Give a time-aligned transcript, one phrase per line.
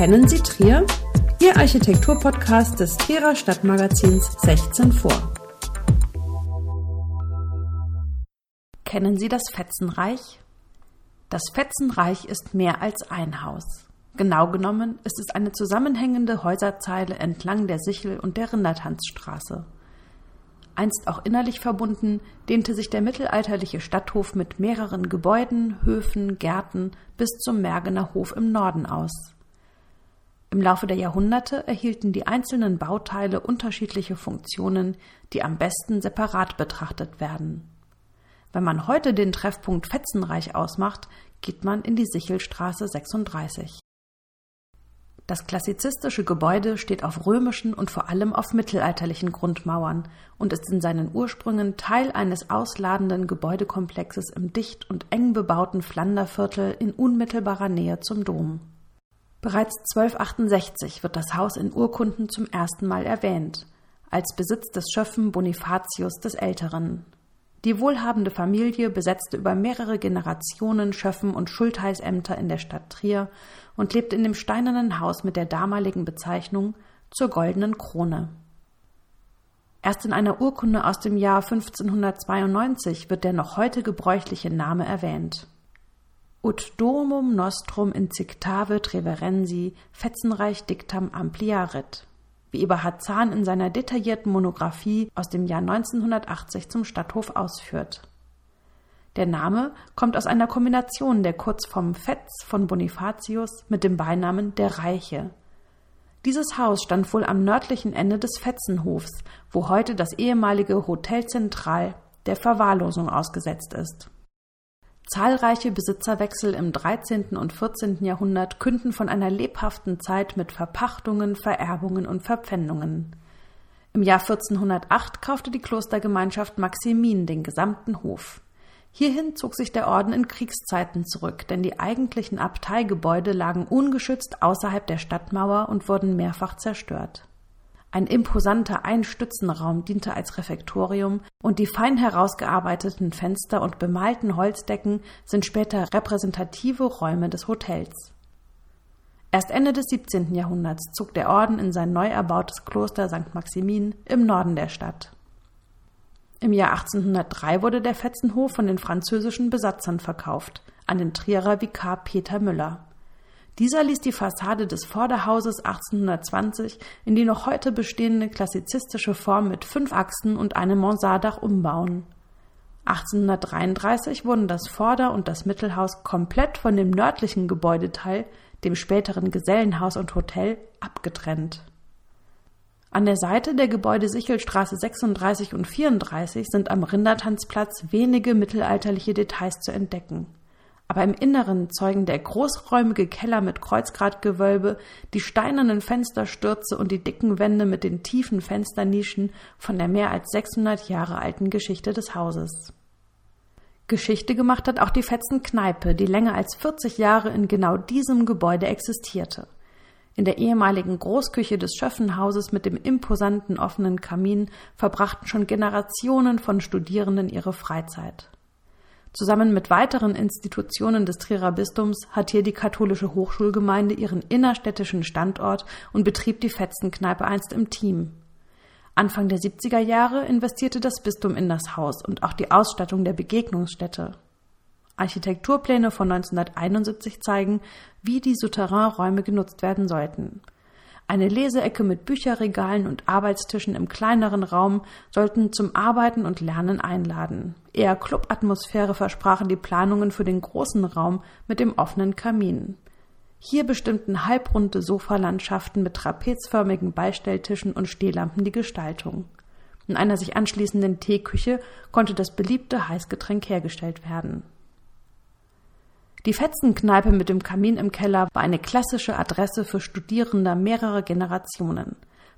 [0.00, 0.86] Kennen Sie Trier?
[1.42, 5.12] Ihr Architekturpodcast des Trierer Stadtmagazins 16 vor.
[8.86, 10.40] Kennen Sie das Fetzenreich?
[11.28, 13.90] Das Fetzenreich ist mehr als ein Haus.
[14.16, 19.66] Genau genommen ist es eine zusammenhängende Häuserzeile entlang der Sichel und der Rindertanzstraße.
[20.76, 27.28] Einst auch innerlich verbunden, dehnte sich der mittelalterliche Stadthof mit mehreren Gebäuden, Höfen, Gärten bis
[27.40, 29.34] zum Mergener Hof im Norden aus.
[30.52, 34.96] Im Laufe der Jahrhunderte erhielten die einzelnen Bauteile unterschiedliche Funktionen,
[35.32, 37.68] die am besten separat betrachtet werden.
[38.52, 41.08] Wenn man heute den Treffpunkt Fetzenreich ausmacht,
[41.40, 43.78] geht man in die Sichelstraße 36.
[45.28, 50.08] Das klassizistische Gebäude steht auf römischen und vor allem auf mittelalterlichen Grundmauern
[50.38, 56.74] und ist in seinen Ursprüngen Teil eines ausladenden Gebäudekomplexes im dicht und eng bebauten Flanderviertel
[56.80, 58.58] in unmittelbarer Nähe zum Dom.
[59.42, 63.66] Bereits 1268 wird das Haus in Urkunden zum ersten Mal erwähnt,
[64.10, 67.06] als Besitz des Schöffen Bonifatius des Älteren.
[67.64, 73.30] Die wohlhabende Familie besetzte über mehrere Generationen Schöffen und Schultheißämter in der Stadt Trier
[73.76, 76.74] und lebte in dem steinernen Haus mit der damaligen Bezeichnung
[77.10, 78.28] zur goldenen Krone.
[79.82, 85.46] Erst in einer Urkunde aus dem Jahr 1592 wird der noch heute gebräuchliche Name erwähnt
[86.42, 92.06] ut domum nostrum incictave treverensi fetzenreich dictam ampliarit,
[92.50, 98.02] wie Eberhard Zahn in seiner detaillierten Monographie aus dem Jahr 1980 zum Stadthof ausführt.
[99.16, 104.78] Der Name kommt aus einer Kombination der Kurzform Fetz von Bonifatius mit dem Beinamen der
[104.78, 105.30] Reiche.
[106.24, 111.94] Dieses Haus stand wohl am nördlichen Ende des Fetzenhofs, wo heute das ehemalige Hotel Zentral
[112.26, 114.10] der Verwahrlosung ausgesetzt ist.
[115.12, 117.36] Zahlreiche Besitzerwechsel im 13.
[117.36, 118.04] und 14.
[118.04, 123.16] Jahrhundert künden von einer lebhaften Zeit mit Verpachtungen, Vererbungen und Verpfändungen.
[123.92, 128.40] Im Jahr 1408 kaufte die Klostergemeinschaft Maximin den gesamten Hof.
[128.92, 134.86] Hierhin zog sich der Orden in Kriegszeiten zurück, denn die eigentlichen Abteigebäude lagen ungeschützt außerhalb
[134.86, 137.24] der Stadtmauer und wurden mehrfach zerstört.
[137.92, 145.44] Ein imposanter Einstützenraum diente als Refektorium und die fein herausgearbeiteten Fenster und bemalten Holzdecken sind
[145.44, 148.12] später repräsentative Räume des Hotels.
[149.32, 150.34] Erst Ende des 17.
[150.34, 153.34] Jahrhunderts zog der Orden in sein neu erbautes Kloster St.
[153.34, 155.12] Maximin im Norden der Stadt.
[156.40, 162.02] Im Jahr 1803 wurde der Fetzenhof von den französischen Besatzern verkauft an den Trierer Vikar
[162.02, 162.86] Peter Müller.
[163.58, 169.64] Dieser ließ die Fassade des Vorderhauses 1820 in die noch heute bestehende klassizistische Form mit
[169.64, 172.04] fünf Achsen und einem Mansarddach umbauen.
[172.86, 178.24] 1833 wurden das Vorder- und das Mittelhaus komplett von dem nördlichen Gebäudeteil,
[178.64, 181.62] dem späteren Gesellenhaus und Hotel, abgetrennt.
[182.90, 189.60] An der Seite der Gebäude Sichelstraße 36 und 34 sind am Rindertanzplatz wenige mittelalterliche Details
[189.60, 190.26] zu entdecken
[190.90, 194.76] aber im Inneren zeugen der großräumige Keller mit Kreuzgratgewölbe,
[195.14, 200.32] die steinernen Fensterstürze und die dicken Wände mit den tiefen Fensternischen von der mehr als
[200.32, 202.72] 600 Jahre alten Geschichte des Hauses.
[203.86, 208.66] Geschichte gemacht hat auch die Fetzenkneipe, die länger als 40 Jahre in genau diesem Gebäude
[208.66, 209.46] existierte.
[210.16, 216.60] In der ehemaligen Großküche des Schöffenhauses mit dem imposanten offenen Kamin verbrachten schon Generationen von
[216.60, 218.28] Studierenden ihre Freizeit.
[219.12, 225.64] Zusammen mit weiteren Institutionen des Trierer Bistums hat hier die katholische Hochschulgemeinde ihren innerstädtischen Standort
[225.92, 228.12] und betrieb die Fetzenkneipe einst im Team.
[228.94, 233.12] Anfang der 70er Jahre investierte das Bistum in das Haus und auch die Ausstattung der
[233.12, 234.12] Begegnungsstätte.
[234.96, 237.60] Architekturpläne von 1971 zeigen,
[238.02, 240.40] wie die Souterrainräume genutzt werden sollten.
[241.10, 247.56] Eine Leseecke mit Bücherregalen und Arbeitstischen im kleineren Raum sollten zum Arbeiten und Lernen einladen.
[247.72, 252.76] Eher Clubatmosphäre versprachen die Planungen für den großen Raum mit dem offenen Kamin.
[253.40, 259.24] Hier bestimmten halbrunde Sofalandschaften mit trapezförmigen Beistelltischen und Stehlampen die Gestaltung.
[259.88, 261.58] In einer sich anschließenden Teeküche
[261.90, 264.44] konnte das beliebte Heißgetränk hergestellt werden.
[266.26, 271.96] Die Fetzenkneipe mit dem Kamin im Keller war eine klassische Adresse für Studierende mehrerer Generationen.